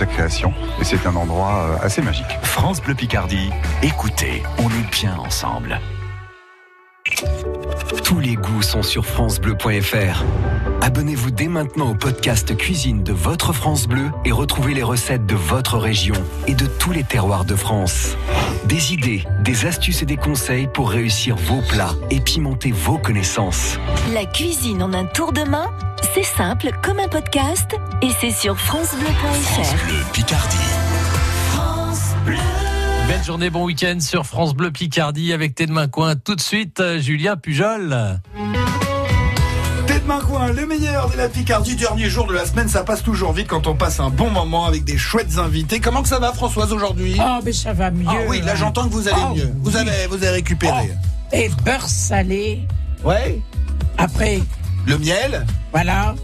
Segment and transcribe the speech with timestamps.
[0.00, 0.54] sa création.
[0.80, 2.38] Et c'est un endroit euh, assez magique.
[2.42, 3.50] France Bleu Picardie,
[3.82, 5.78] écoutez, on est bien ensemble.
[8.02, 10.24] Tous les goûts sont sur francebleu.fr.
[10.82, 15.34] Abonnez-vous dès maintenant au podcast Cuisine de votre France Bleu et retrouvez les recettes de
[15.34, 16.14] votre région
[16.46, 18.16] et de tous les terroirs de France.
[18.64, 23.78] Des idées, des astuces et des conseils pour réussir vos plats et pimenter vos connaissances.
[24.14, 25.70] La cuisine en un tour de main,
[26.14, 29.12] c'est simple comme un podcast et c'est sur francebleu.fr.
[29.12, 30.56] France Bleu Picardie.
[33.06, 36.14] Belle journée, bon week-end sur France Bleu Picardie avec Main Coin.
[36.16, 38.20] Tout de suite, euh, Julien Pujol.
[40.10, 43.68] Le meilleur de la Picardie, dernier jour de la semaine, ça passe toujours vite quand
[43.68, 45.78] on passe un bon moment avec des chouettes invités.
[45.78, 47.16] Comment que ça va Françoise aujourd'hui?
[47.20, 48.06] Oh, mais ça va mieux.
[48.08, 48.54] Ah oui, là hein.
[48.56, 49.52] j'entends que vous allez Oh, mieux.
[49.62, 49.76] Vous oui.
[49.76, 50.90] avez, vous avez récupéré.
[51.32, 52.66] Et beurre salé.
[53.04, 53.40] Ouais.
[53.98, 54.40] Après,
[54.84, 55.46] Le miel.
[55.70, 56.16] voilà.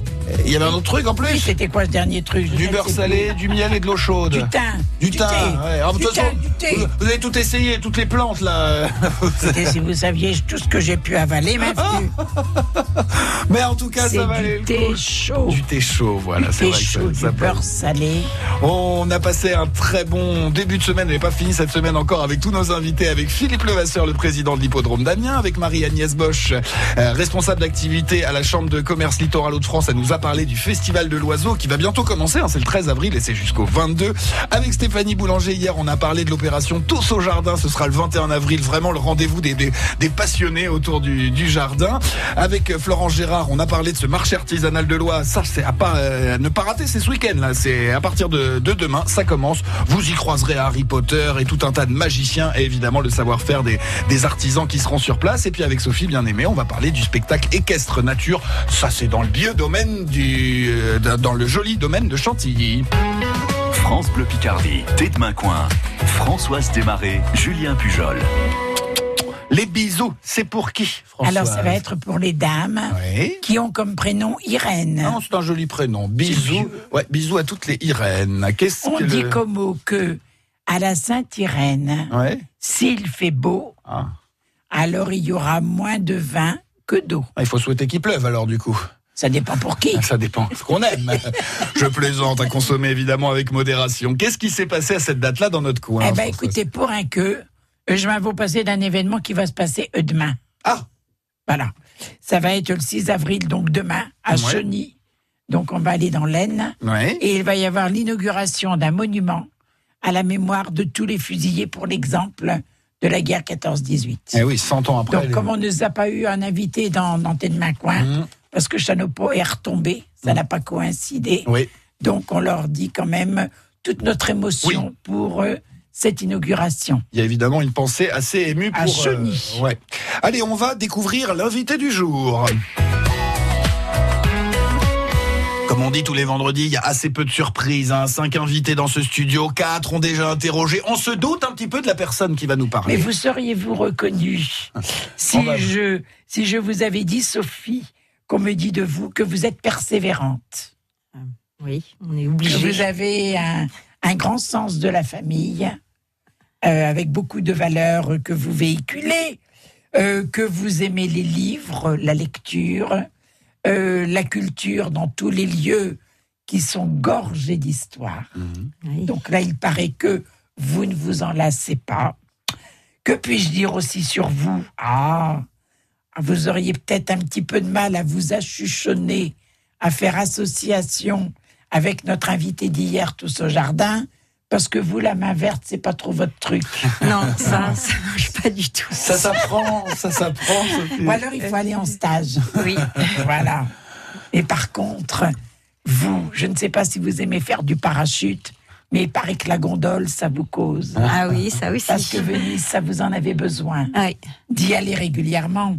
[0.44, 1.38] Il y avait un autre truc en Oui, plus.
[1.38, 4.32] c'était quoi ce dernier truc Du beurre salé, du miel et de l'eau chaude.
[4.32, 4.60] Du thym.
[5.00, 5.18] Du thym.
[5.26, 5.34] thé.
[5.64, 5.74] ouais.
[5.80, 6.74] Alors, de du toute thym, façon, du thé.
[6.76, 8.88] vous, vous avez tout essayé, toutes les plantes là.
[9.22, 12.10] Écoutez, si vous saviez tout ce que j'ai pu avaler, ma fille.
[13.50, 14.58] Mais en tout cas, ça va aller.
[14.58, 15.46] du thé chaud.
[15.48, 16.48] Du thé chaud, voilà.
[16.50, 18.10] C'est vrai que ça- chaud, ça du peut- beurre salé.
[18.62, 22.22] On a passé un très bon début de semaine, n'est pas fini cette semaine encore
[22.22, 26.52] avec tous nos invités, avec Philippe Levasseur, le président de l'hippodrome d'Amiens, avec Marie-Agnès Bosch,
[26.52, 29.86] euh, responsable d'activité à la Chambre de commerce littoral Hauts-de-France.
[29.88, 32.64] Elle nous a parlé du Festival de l'Oiseau qui va bientôt commencer, hein, c'est le
[32.64, 34.14] 13 avril et c'est jusqu'au 22.
[34.50, 37.92] Avec Stéphanie Boulanger, hier, on a parlé de l'opération Tous au Jardin, ce sera le
[37.92, 39.72] 21 avril, vraiment le rendez-vous des,
[40.16, 41.98] passionnés autour du, jardin.
[42.34, 45.22] Avec euh, Florence Gérard, on a parlé de ce marché artisanal de loi.
[45.22, 47.52] Ça, c'est à pas, euh, ne pas rater, c'est ce week-end là.
[47.52, 49.58] C'est à partir de, de demain, ça commence.
[49.86, 53.62] Vous y croiserez Harry Potter et tout un tas de magiciens et évidemment le savoir-faire
[53.62, 55.44] des, des artisans qui seront sur place.
[55.44, 58.40] Et puis avec Sophie bien aimée, on va parler du spectacle équestre nature.
[58.70, 62.84] Ça, c'est dans le vieux domaine du, euh, dans le joli domaine de Chantilly.
[63.72, 65.68] France Bleu Picardie, de Main Coin.
[66.06, 68.18] Françoise Desmarais, Julien Pujol.
[69.50, 72.80] Les bisous, c'est pour qui Françoise Alors, ça va être pour les dames
[73.14, 73.34] Oui.
[73.42, 75.02] qui ont comme prénom Irène.
[75.02, 76.08] Non, c'est un joli prénom.
[76.08, 76.68] Bisous.
[76.92, 78.44] Ouais, bisous à toutes les Irènes.
[78.84, 80.18] On que dit le- comme mot que
[80.66, 82.40] à la Sainte-Irène, Ouais.
[82.58, 84.06] s'il fait beau, Ah.
[84.70, 86.56] alors il y aura moins de vin
[86.88, 87.24] que d'eau.
[87.36, 88.76] Ah, Il faut souhaiter qu'il pleuve alors du coup.
[89.18, 90.00] Ça dépend pour qui.
[90.02, 91.10] Ça dépend ce qu'on aime.
[91.76, 94.14] Je plaisante à consommer évidemment avec modération.
[94.14, 97.04] Qu'est-ce qui s'est passé à cette date-là dans notre coin eh ben, écoutez, pour un
[97.04, 97.42] que,
[97.88, 100.34] je vais vous passer d'un événement qui va se passer euh, demain.
[100.64, 100.82] Ah,
[101.48, 101.72] Voilà.
[102.20, 104.52] Ça va être le 6 avril, donc demain, à Ouais.
[104.52, 104.98] Cheny.
[105.48, 106.74] Donc, on va aller dans l'Aisne.
[106.82, 107.16] ouais.
[107.22, 109.46] Et il va y avoir l'inauguration d'un monument
[110.02, 112.60] à la mémoire de tous les fusillés pour l'exemple
[113.02, 114.18] de la guerre 14-18.
[114.34, 115.22] Eh oui, 100 ans après.
[115.22, 118.02] Donc, comme on ne nous a pas eu un invité dans, dans de Main Coin,
[118.02, 118.26] Mhm.
[118.50, 121.44] parce que Chanopo est retombé, ça n'a pas coïncidé.
[121.46, 121.68] Oui.
[122.00, 123.48] Donc, on leur dit quand même
[123.82, 125.56] toute notre émotion pour euh,
[125.92, 127.02] cette inauguration.
[127.12, 128.82] Il y a évidemment une pensée assez émue pour.
[129.08, 129.78] À ouais.
[130.22, 132.46] Allez, on va découvrir l'invité du jour.
[135.76, 137.92] Comme on dit tous les vendredis, il y a assez peu de surprises.
[137.92, 138.06] Hein.
[138.06, 140.80] Cinq invités dans ce studio, quatre ont déjà interrogé.
[140.86, 142.96] On se doute un petit peu de la personne qui va nous parler.
[142.96, 144.38] Mais vous seriez-vous reconnu
[145.18, 147.84] si Oh, bah, je, si je vous avais dit, Sophie,
[148.26, 150.78] qu'on me dit de vous que vous êtes persévérante,
[151.62, 152.56] Oui, on est que obligé.
[152.72, 153.66] vous avez un,
[154.02, 155.70] un grand sens de la famille,
[156.64, 159.40] euh, avec beaucoup de valeurs que vous véhiculez,
[159.94, 162.96] euh, que vous aimez les livres, la lecture,
[163.66, 165.98] euh, la culture dans tous les lieux
[166.46, 168.30] qui sont gorgés d'histoire.
[168.84, 169.04] Oui.
[169.04, 170.22] Donc là, il paraît que
[170.56, 172.16] vous ne vous en lassez pas.
[173.04, 174.64] Que puis-je dire aussi sur vous?
[174.76, 175.42] Ah,
[176.18, 179.34] vous auriez peut-être un petit peu de mal à vous achuchonner,
[179.80, 181.32] à faire association
[181.70, 184.06] avec notre invité d'hier, tous au jardin,
[184.48, 186.62] parce que vous, la main verte, c'est pas trop votre truc.
[187.02, 188.86] Non, ça, ça marche pas du tout.
[188.92, 190.64] Ça s'apprend, ça s'apprend.
[191.00, 192.38] Ou alors, il faut aller en stage.
[192.64, 192.76] Oui.
[193.24, 193.66] voilà.
[194.32, 195.24] Et par contre,
[195.84, 198.52] vous, je ne sais pas si vous aimez faire du parachute,
[198.92, 200.94] mais il paraît que la gondole, ça vous cause.
[200.96, 201.86] Ah oui, ça aussi.
[201.86, 204.16] Parce que Venise, ça vous en avait besoin Oui.
[204.50, 205.76] d'y aller régulièrement.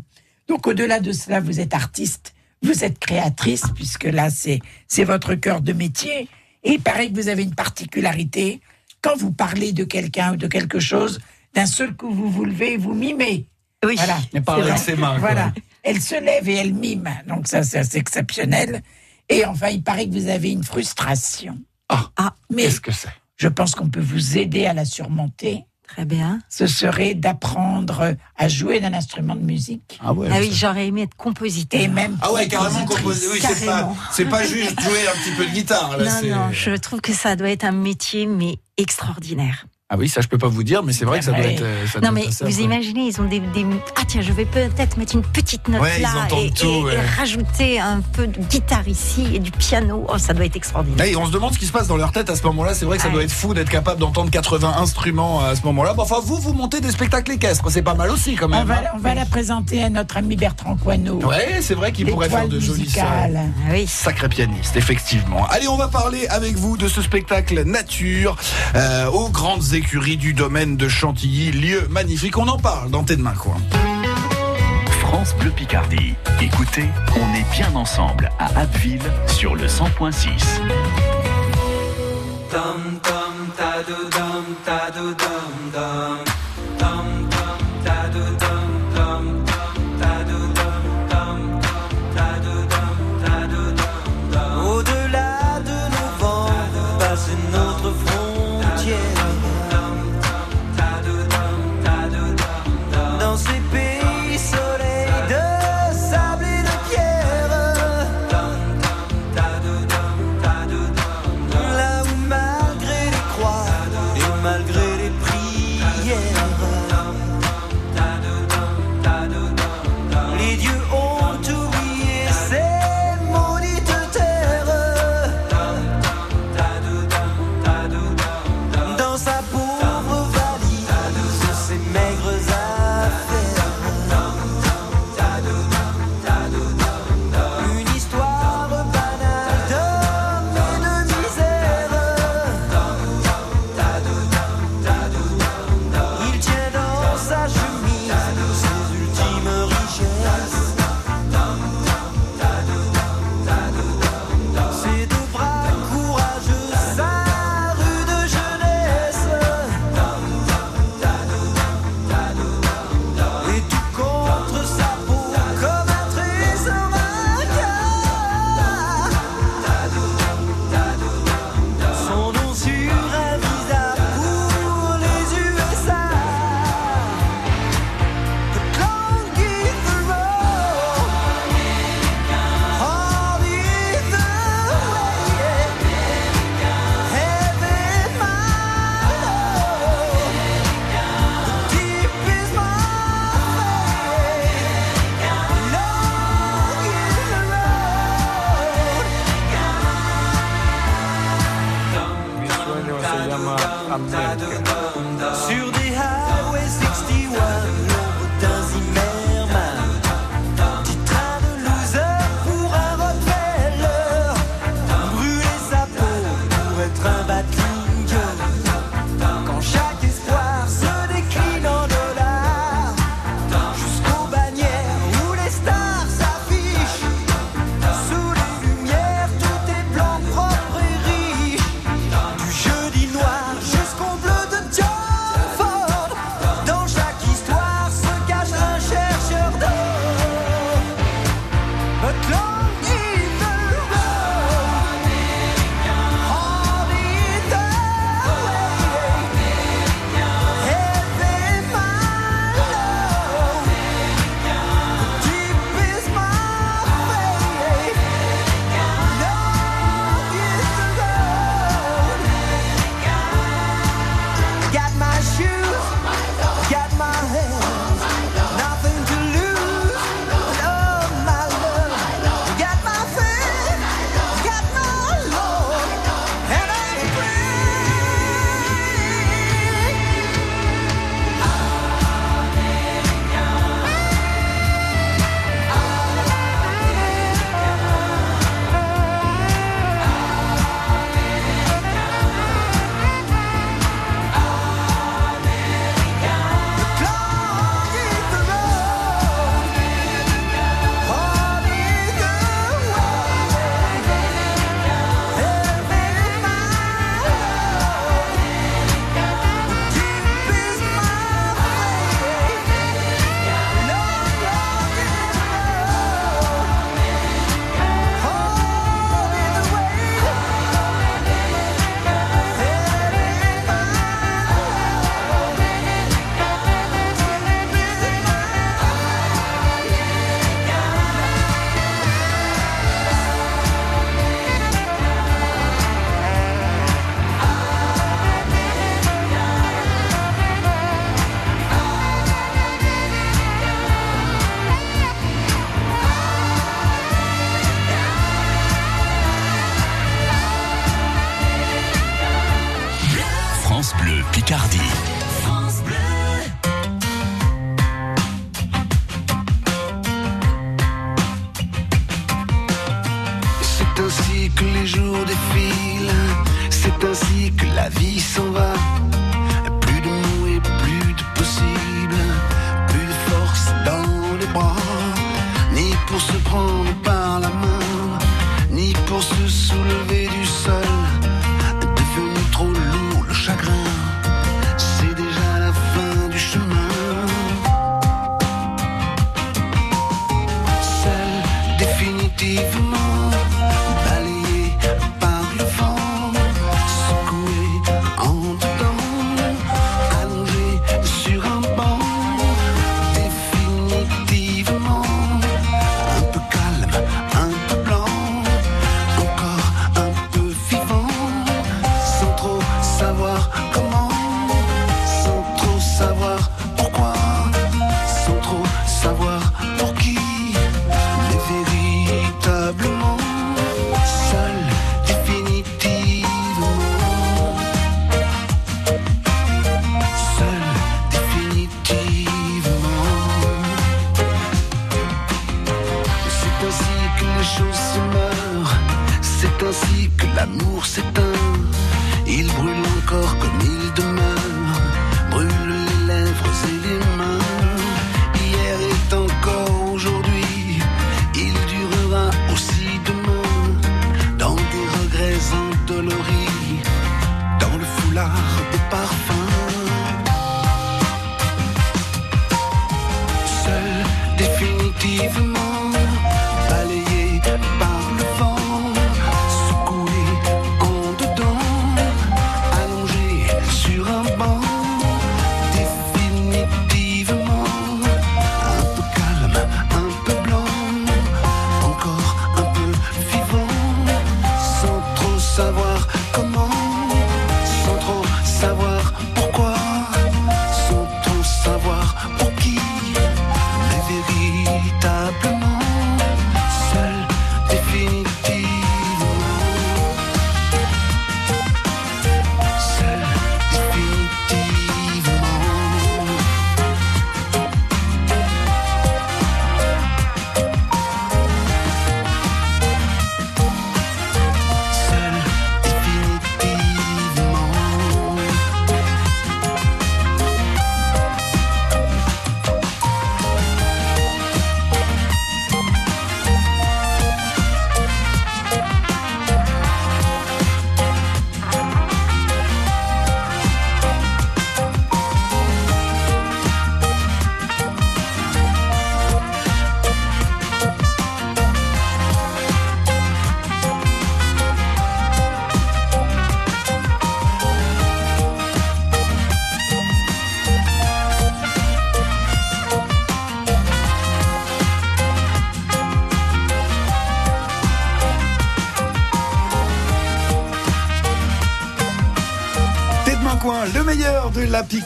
[0.48, 2.34] Donc au-delà de cela, vous êtes artiste,
[2.64, 6.30] vous êtes créatrice, puisque là, c'est c'est votre cœur de métier.
[6.68, 8.60] Et il paraît que vous avez une particularité.
[9.02, 11.19] Quand vous parlez de quelqu'un ou de quelque chose,
[11.54, 13.48] d'un seul coup, vous vous levez et vous mimez.
[13.86, 13.96] Oui.
[13.96, 14.18] Voilà.
[14.34, 15.18] Elle parle C'est avec ses mains.
[15.18, 15.54] Voilà.
[15.81, 17.10] Elle se lève et elle mime.
[17.25, 18.84] Donc ça, c'est assez exceptionnel.
[19.30, 21.58] Et enfin, il paraît que vous avez une frustration.
[21.88, 23.08] Ah, mais qu'est-ce que c'est?
[23.38, 25.64] je pense qu'on peut vous aider à la surmonter.
[25.88, 26.39] Très bien.
[26.50, 30.00] ce serait d'apprendre à jouer d'un instrument de musique.
[30.04, 30.28] Ah ouais.
[30.31, 31.80] Ah oui, j'aurais aimé être compositeur.
[31.80, 33.28] Et même Ah ouais, carrément composé.
[33.31, 33.98] Oui, c'est pas, Carrément.
[34.12, 35.98] c'est pas juste jouer un petit peu de guitare.
[35.98, 39.66] Là, non, non, je trouve que ça doit être un métier, mais extraordinaire.
[39.89, 41.54] Ah oui, ça je peux pas vous dire, mais c'est vrai que ça doit Ouais.
[41.54, 41.62] être.
[41.62, 44.19] euh, ça Non, doit mais être assez vous imaginez, ils ont des, des- Ah tiens,
[44.19, 46.95] je vais peut-être mettre une petite note Ouais, ils là entendent et, tout, et- ouais.
[46.95, 50.06] et rajouter un peu de guitare ici et du piano.
[50.10, 51.06] Oh, ça doit être extraordinaire.
[51.06, 52.74] Hey, on se demande ce qui se passe dans leur tête à ce moment-là.
[52.74, 53.13] C'est vrai que ça Ouais.
[53.13, 55.94] doit être fou d'être capable d'entendre 80 instruments à ce moment-là.
[55.94, 57.63] Bon, enfin, vous, vous montez des spectacles équestres.
[57.72, 58.68] C'est pas mal aussi, quand On même.
[58.68, 58.83] va, hein.
[58.94, 61.22] on va la présenter à notre ami Bertrand Coineau.
[61.24, 63.40] Ouais, c'est vrai qu'il pourrait faire de jolies musicale.
[63.66, 63.88] Ah oui.
[63.88, 65.48] Sacré pianiste, effectivement.
[65.48, 68.36] Allez, on va parler avec vous de ce spectacle nature
[68.75, 72.38] euh, aux grandes écuries du domaine de Chantilly, lieu magnifique.
[72.38, 73.56] On en parle dans Tes de main, quoi.
[75.02, 76.16] France Bleu Picardie.
[76.42, 76.86] Écoutez,
[77.16, 80.26] on est bien ensemble à Abbeville sur le 100.6.
[82.52, 86.27] Dum dum da do dum da do dum dum dum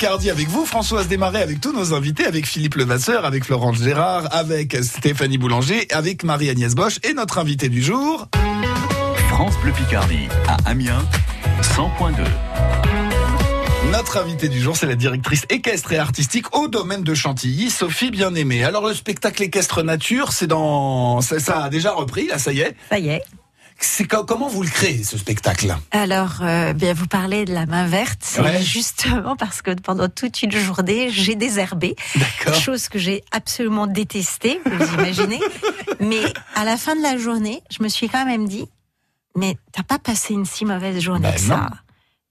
[0.02, 4.28] Picardie avec vous, Françoise Desmarais, avec tous nos invités, avec Philippe Levasseur, avec Florence Gérard,
[4.32, 8.28] avec Stéphanie Boulanger, avec Marie-Agnès Bosch et notre invité du jour.
[9.30, 11.06] France Bleu Picardie à Amiens
[11.62, 12.16] 100.2.
[13.92, 18.10] Notre invité du jour, c'est la directrice équestre et artistique au domaine de Chantilly, Sophie
[18.10, 18.64] Bien-Aimée.
[18.64, 22.62] Alors le spectacle équestre nature, c'est dans, ça, ça a déjà repris, là, ça y
[22.62, 22.76] est?
[22.90, 23.22] Ça y est.
[23.84, 27.88] C'est comment vous le créez ce spectacle Alors, euh, bien, vous parlez de la main
[27.88, 28.62] verte, c'est Ouais.
[28.62, 31.96] justement parce que pendant toute une journée, j'ai désherbé,
[32.62, 35.40] chose que j'ai absolument détestée, vous imaginez.
[36.00, 36.22] mais
[36.56, 38.66] à la fin de la journée, je me suis quand même dit,
[39.36, 41.48] mais t'as pas passé une si mauvaise journée Ben que non.
[41.56, 41.70] ça.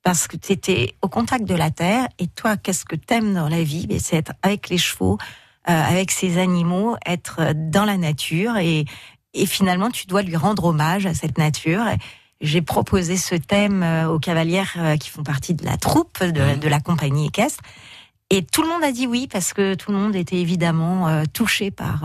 [0.04, 3.48] Parce que tu étais au contact de la terre, et toi, qu'est-ce que t'aimes dans
[3.48, 3.86] la vie?
[3.88, 5.18] Ben, C'est être avec les chevaux,
[5.68, 8.84] euh, avec ces animaux, être dans la nature, et,
[9.34, 11.84] et finalement, tu dois lui rendre hommage à cette nature.
[12.40, 16.56] J'ai proposé ce thème euh, aux cavalières euh, qui font partie de la troupe, de,
[16.58, 17.62] de la compagnie équestre.
[18.30, 21.24] Et tout le monde a dit oui, parce que tout le monde était évidemment euh,
[21.32, 22.02] touché par...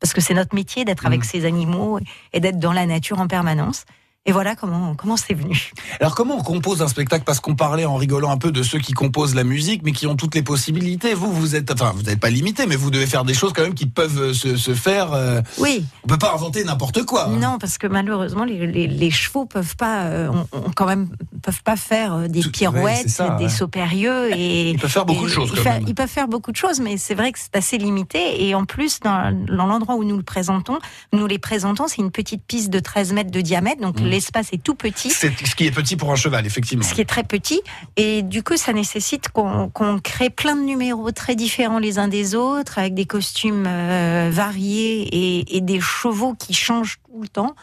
[0.00, 1.98] parce que c'est notre métier d'être avec ces animaux
[2.32, 3.84] et d'être dans la nature en permanence.
[4.26, 5.72] Et voilà comment comment c'est venu.
[6.00, 7.24] Alors comment on compose un spectacle?
[7.24, 10.06] Parce qu'on parlait en rigolant un peu de ceux qui composent la musique, mais qui
[10.06, 11.14] ont toutes les possibilités.
[11.14, 13.62] Vous, vous êtes, enfin, vous n'êtes pas limité, mais vous devez faire des choses quand
[13.62, 15.12] même qui peuvent euh, se, se faire.
[15.12, 15.84] euh, Oui.
[16.04, 17.26] On peut pas inventer n'importe quoi.
[17.28, 17.36] hein.
[17.40, 21.08] Non, parce que malheureusement, les, les, les chevaux peuvent pas, euh, on, on quand même
[21.42, 23.50] peuvent pas faire euh, des Tout- pirouettes, ça, des ouais.
[23.50, 25.84] sauts périlleux et Ils peuvent faire beaucoup et de choses, Ils, quand fa- même.
[25.86, 28.44] ils peuvent faire beaucoup de choses, mais c'est vrai que c'est assez limité.
[28.46, 30.78] Et en plus, dans, dans l'endroit où nous le présentons,
[31.12, 34.04] nous les présentons, c'est une petite piste de 13 mètres de diamètre, donc Mmh.
[34.16, 35.10] L'espace est tout petit.
[35.10, 36.84] C'est ce qui est petit pour un cheval, effectivement.
[36.84, 37.60] Ce qui est très petit.
[37.96, 42.08] Et du coup, ça nécessite qu'on qu'on crée plein de numéros très différents les uns
[42.08, 47.28] des autres, avec des costumes euh, variés et, et des chevaux qui changent tout le
[47.28, 47.54] temps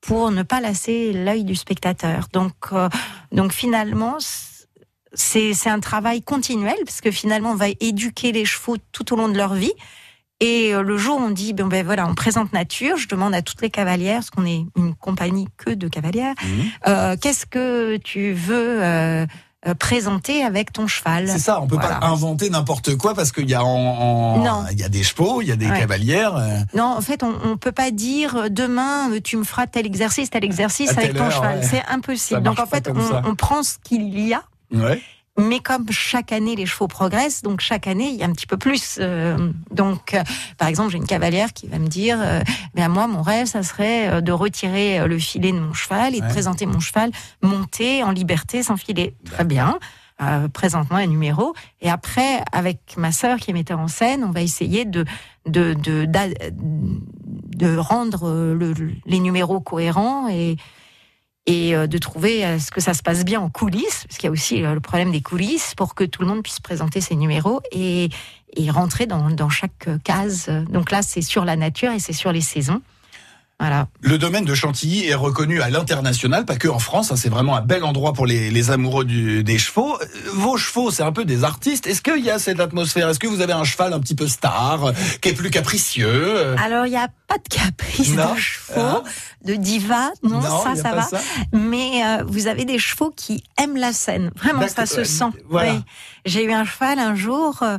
[0.00, 2.28] pour ne pas lasser l'œil du spectateur.
[2.32, 2.88] Donc, euh,
[3.32, 4.16] donc finalement,
[5.12, 9.28] c'est un travail continuel, parce que finalement, on va éduquer les chevaux tout au long
[9.28, 9.72] de leur vie.
[10.40, 13.34] Et euh, le jour où on dit, bon ben voilà, on présente nature, je demande
[13.34, 16.64] à toutes les cavalières, parce qu'on est une compagnie que de cavalières, Mhm.
[16.86, 19.26] euh, qu'est-ce que tu veux euh,
[19.66, 21.26] euh, présenter avec ton cheval?
[21.28, 21.96] C'est ça, on peut Voilà.
[21.96, 23.66] pas inventer n'importe quoi parce qu'il y a en,
[24.46, 25.80] en- il y a des chevaux, il y a des Ouais.
[25.80, 26.36] cavalières.
[26.36, 30.30] euh, Non, en fait, on, on peut pas dire demain tu me feras tel exercice,
[30.30, 31.58] tel exercice À avec ton heure, cheval.
[31.58, 31.66] ouais.
[31.68, 32.42] C'est impossible.
[32.44, 34.44] Donc en fait, on, on prend ce qu'il y a.
[34.72, 35.02] Ouais.
[35.38, 38.46] Mais comme chaque année les chevaux progressent, donc chaque année il y a un petit
[38.46, 38.98] peu plus.
[39.00, 40.22] euh, donc, euh,
[40.58, 42.18] par exemple, j'ai une cavalière qui va me dire,
[42.74, 46.26] ben moi mon rêve, ça serait de retirer le filet de mon cheval et Ouais.
[46.26, 47.10] de présenter mon cheval
[47.42, 49.14] monté en liberté sans filet.
[49.24, 49.78] Très bien.
[50.20, 51.54] Euh, Présente-moi un numéro.
[51.80, 55.04] Et après, avec ma sœur qui est metteur en scène, on va essayer de
[55.46, 56.06] de de,
[57.56, 58.74] de rendre le-
[59.06, 60.56] les numéros cohérents et
[61.48, 64.26] et euh, de trouver à ce que ça se passe bien en coulisses, parce qu'il
[64.26, 67.00] y a aussi euh, le problème des coulisses, pour que tout le monde puisse présenter
[67.00, 68.10] ses numéros et,
[68.54, 70.50] et rentrer dans, dans chaque euh, case.
[70.70, 72.82] Donc là, c'est sur la nature et c'est sur les saisons.
[73.60, 73.88] Voilà.
[74.02, 77.10] Le domaine de Chantilly est reconnu à l'international, pas que en France.
[77.10, 79.98] hein, c'est vraiment un bel endroit pour les, les amoureux du- des chevaux.
[80.00, 81.88] Euh, Vos chevaux, c'est un peu des artistes.
[81.88, 83.08] Est-ce qu'il y a cette atmosphère?
[83.08, 86.06] Est-ce que vous avez un cheval un petit peu star, euh, qui est plus capricieux
[86.08, 88.34] euh, Alors, il n'y a pas de caprice Non.
[88.34, 89.02] de chevaux, Hein?
[89.44, 91.02] de diva, non, ça, ça va.
[91.02, 91.18] ça
[91.52, 94.30] Mais euh, vous avez des chevaux qui aiment la scène.
[94.36, 95.24] Vraiment, ça se sent.
[95.48, 95.72] voilà.
[95.72, 95.80] Oui.
[96.26, 97.58] J'ai eu un cheval un jour.
[97.62, 97.76] euh,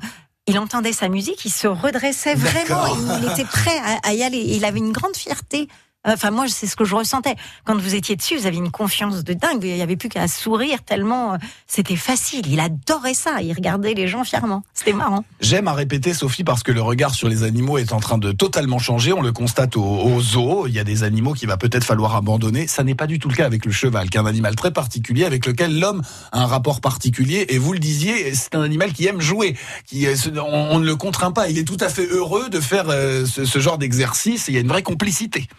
[0.50, 2.86] il entendait sa musique, il se redressait vraiment.
[3.22, 4.40] Il était prêt à, à y aller.
[4.40, 5.68] Il avait une grande fierté.
[6.06, 7.36] Enfin, moi, c'est ce que je ressentais.
[7.66, 9.64] Quand vous étiez dessus, vous aviez une confiance de dingue.
[9.64, 12.48] Il n'y avait plus qu'à sourire tellement euh, c'était facile.
[12.48, 13.42] Il adorait ça.
[13.42, 14.64] Il regardait les gens fièrement.
[14.74, 15.26] C'était marrant.
[15.42, 18.32] J'aime à répéter, Sophie, parce que le regard sur les animaux est en train de
[18.32, 19.12] totalement changer.
[19.12, 20.68] On le constate au, au zoo.
[20.68, 22.66] Il y a des animaux qu'il va peut-être falloir abandonner.
[22.68, 24.72] Ça n'est pas du tout le cas avec le cheval, qui est un animal très
[24.72, 27.48] particulier avec lequel l'homme a un rapport particulier.
[27.50, 29.58] Et vous le disiez, c'est un animal qui aime jouer.
[29.94, 30.16] Euh,
[30.48, 31.50] on, ne le contraint pas.
[31.50, 34.48] Il est tout à fait heureux de faire euh, ce genre d'exercice.
[34.48, 35.50] Il y a une vraie complicité.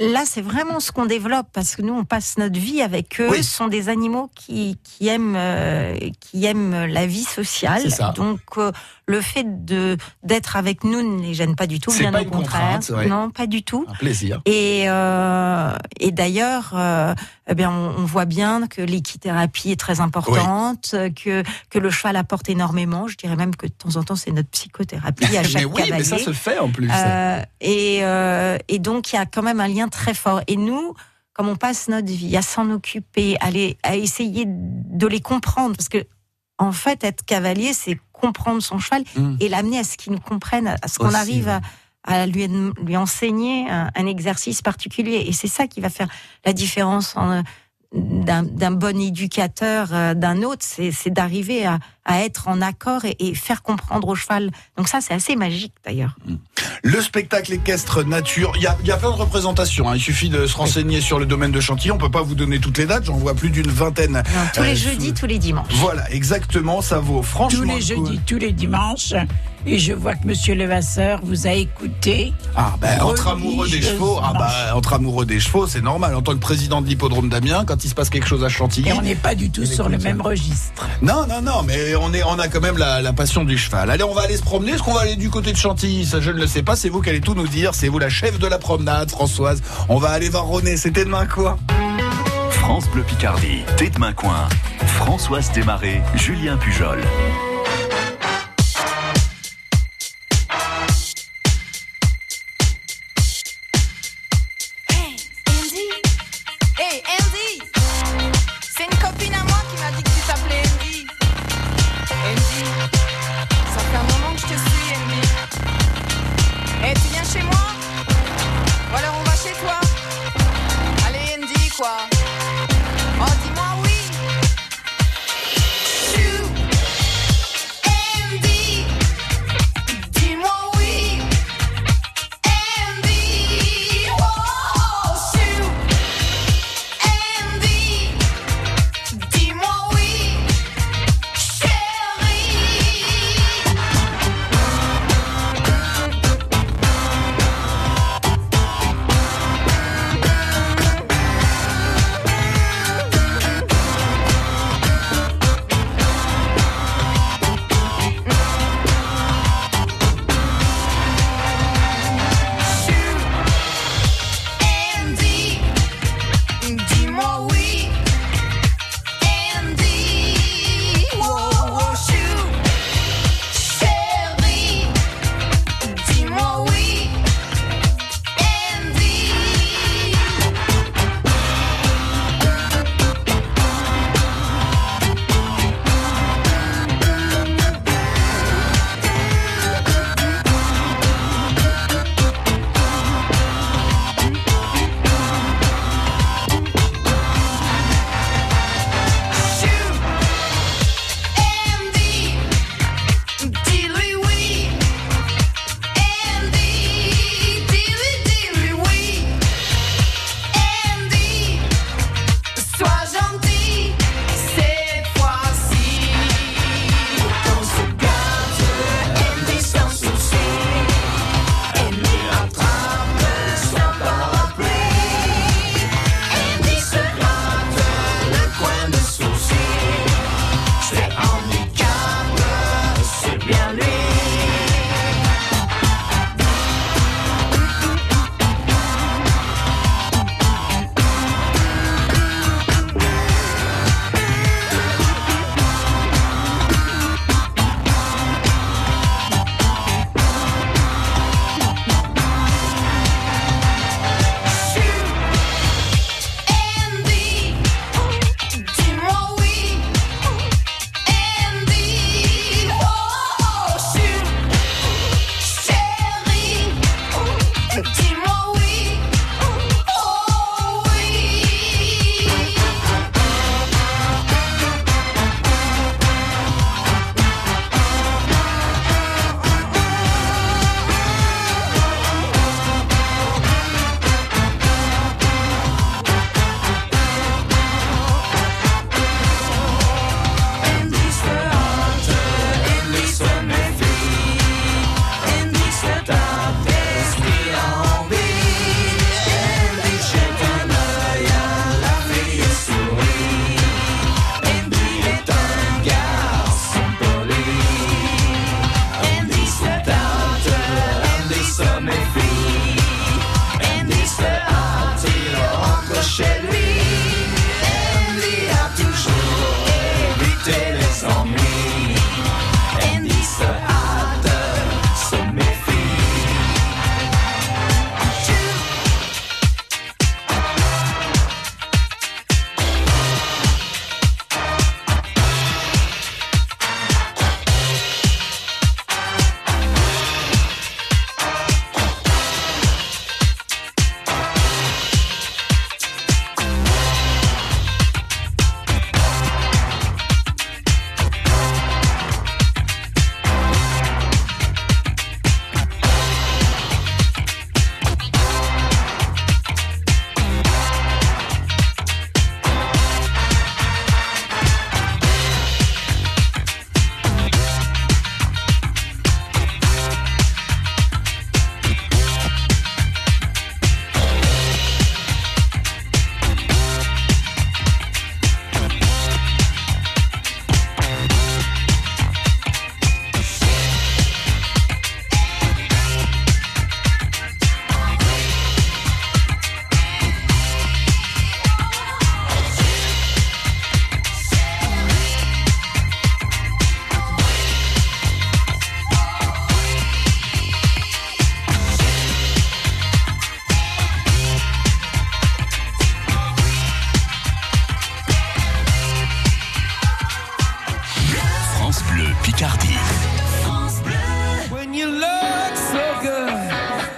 [0.00, 3.28] Là, c'est vraiment ce qu'on développe parce que nous, on passe notre vie avec eux.
[3.30, 3.42] Oui.
[3.42, 7.80] Ce sont des animaux qui, qui aiment euh, qui aiment la vie sociale.
[7.82, 8.12] C'est ça.
[8.14, 8.70] Donc, euh,
[9.08, 11.90] le fait de d'être avec nous ne les gêne pas du tout.
[11.92, 12.78] Bien pas au une contraire.
[12.90, 13.06] ouais.
[13.06, 13.86] Non, pas du tout.
[13.88, 14.40] Un plaisir.
[14.44, 17.14] Et, euh, et d'ailleurs, euh,
[17.48, 22.16] eh bien, on, on voit bien que l'équithérapie est très importante, que, que le cheval
[22.16, 23.08] apporte énormément.
[23.08, 25.72] Je dirais même que de temps en temps, c'est notre psychothérapie à chaque mais oui,
[25.74, 25.92] cavalier.
[25.98, 26.90] mais ça se fait en plus.
[26.94, 28.02] Euh, et,
[28.68, 30.42] et donc, il y a quand même un lien très fort.
[30.46, 30.92] Et nous,
[31.32, 35.76] comme on passe notre vie à s'en occuper, à, les- à essayer de les comprendre,
[35.76, 36.04] parce que
[36.60, 39.36] en fait, être cavalier, c'est comprendre son cheval Mm.
[39.40, 41.60] et l'amener à ce qu'il nous comprenne, à ce qu'on arrive à,
[42.04, 42.46] à lui,
[42.86, 45.24] lui enseigner un, un exercice particulier.
[45.26, 46.08] Et c'est ça qui va faire
[46.44, 47.42] la différence en,
[47.92, 51.78] d'un d'un bon éducateur euh, d'un autre, c'est c'est d'arriver à,
[52.10, 54.50] à être en accord et, et faire comprendre au cheval.
[54.76, 56.16] Donc ça, c'est assez magique d'ailleurs.
[56.82, 59.88] Le spectacle équestre nature, il y a, il y a plein de représentations.
[59.88, 59.94] hein.
[59.94, 61.92] Il suffit de se renseigner sur le domaine de Chantilly.
[61.92, 63.04] On peut pas vous donner toutes les dates.
[63.04, 64.12] J'en vois plus d'une vingtaine.
[64.14, 64.22] Non,
[64.54, 65.66] tous Euh, les sous- jeudis, tous les dimanches.
[65.74, 66.80] Voilà, exactement.
[66.82, 67.60] Ça vaut franchement.
[67.60, 69.12] Tous les jeudis, tous les dimanches.
[69.66, 72.32] Et je vois que Monsieur Levasseur vous a écouté.
[72.56, 76.14] Ah ben entre amoureux des chevaux, ah bah entre amoureux des chevaux, c'est normal.
[76.14, 78.88] En tant que président de l'hippodrome d'Amiens, quand il se passe quelque chose à Chantilly.
[78.88, 80.86] Et on n'est pas du tout sur le même registre.
[81.02, 83.90] Non, non, non, mais on a quand même la, passion du cheval.
[83.90, 84.72] Allez, on va aller se promener.
[84.72, 86.06] Est-ce qu'on va aller du côté de Chantilly?
[86.06, 86.76] Ça, je ne le sais pas.
[86.76, 87.74] C'est vous qui allez tout nous dire.
[87.74, 89.62] C'est vous la chef de la promenade, Françoise.
[89.88, 90.76] On va aller voir René.
[90.76, 91.58] C'était demain quoi?
[92.50, 94.48] France Bleu Picardie, Tête de Main Coin,
[94.86, 96.98] Françoise Desmarais, Julien Pujol.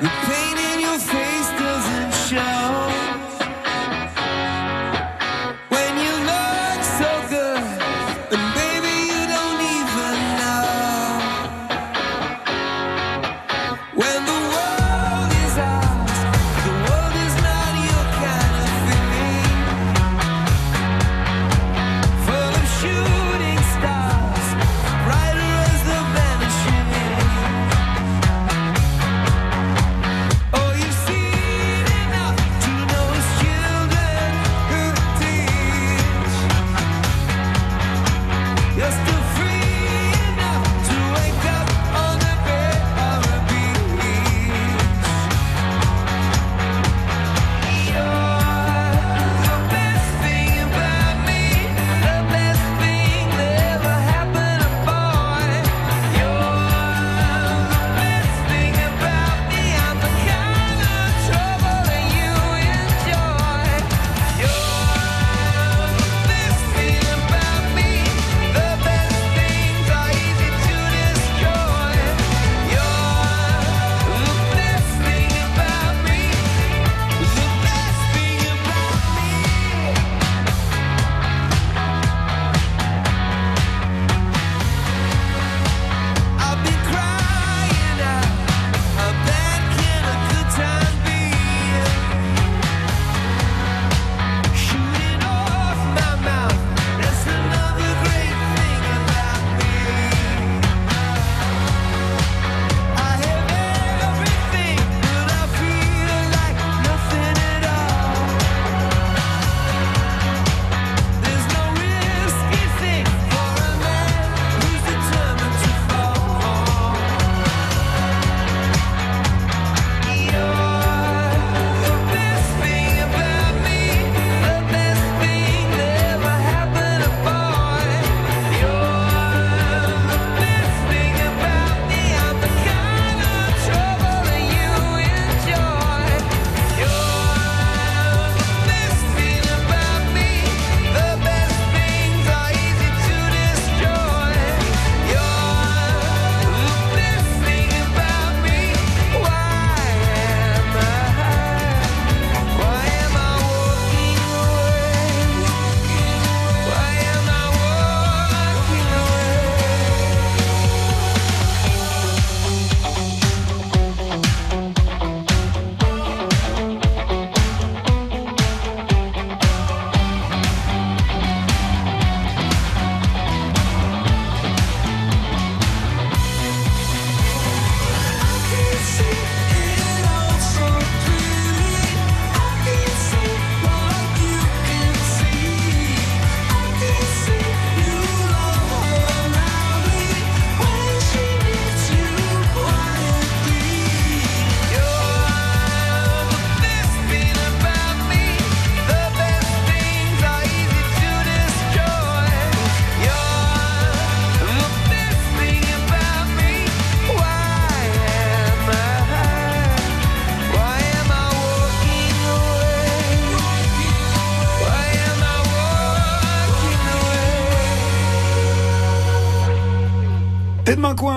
[0.02, 0.39] Repent.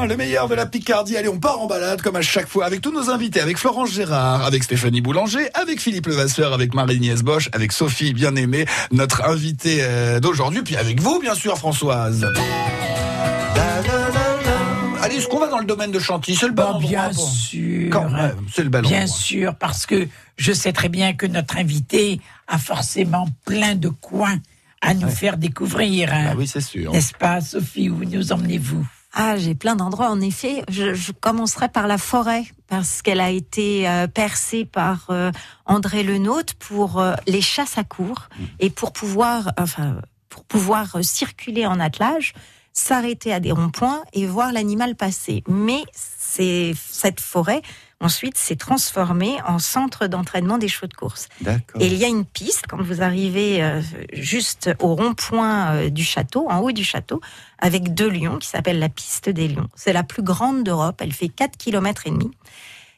[0.07, 1.15] Le meilleur de la Picardie.
[1.15, 3.91] Allez, on part en balade comme à chaque fois avec tous nos invités, avec Florence
[3.91, 9.77] Gérard, avec Stéphanie Boulanger, avec Philippe Levasseur, avec Marie-Nièce Bosch, avec Sophie bien-aimée, notre invitée
[9.81, 12.27] euh, d'aujourd'hui, puis avec vous, bien sûr, Françoise.
[15.01, 16.37] Allez, est-ce qu'on va dans le domaine de Chantilly?
[16.37, 17.89] C'est le bon Bon, endroit bien sûr.
[17.89, 19.15] Quand même, c'est le bel Bien endroit.
[19.15, 24.39] sûr, parce que je sais très bien que notre invité a forcément plein de coins
[24.81, 26.13] à nous faire découvrir.
[26.13, 26.27] hein.
[26.31, 26.91] Ah oui, c'est sûr.
[26.91, 28.85] N'est-ce pas, Sophie Où nous emmenez-vous?
[29.15, 30.09] Ah, j'ai plein d'endroits.
[30.09, 35.05] En effet, je, je commencerai par la forêt parce qu'elle a été euh, percée par
[35.11, 35.31] euh,
[35.65, 39.97] André Lenôtre pour euh, les chasses à cours et pour pouvoir, enfin,
[40.29, 42.33] pour pouvoir euh, circuler en attelage,
[42.73, 45.43] s'arrêter à des ronds-points et voir l'animal passer.
[45.47, 47.61] Mais c'est cette forêt
[48.03, 51.29] ensuite s'est transformée en centre d'entraînement des chevaux de course.
[51.79, 56.03] Et il y a une piste quand vous arrivez euh, juste au rond-point euh, du
[56.03, 57.21] château, en haut du château,
[57.59, 59.69] avec deux lions qui s'appelle la piste des lions.
[59.75, 60.99] C'est la plus grande d'Europe.
[60.99, 62.31] Elle fait 4 km et demi.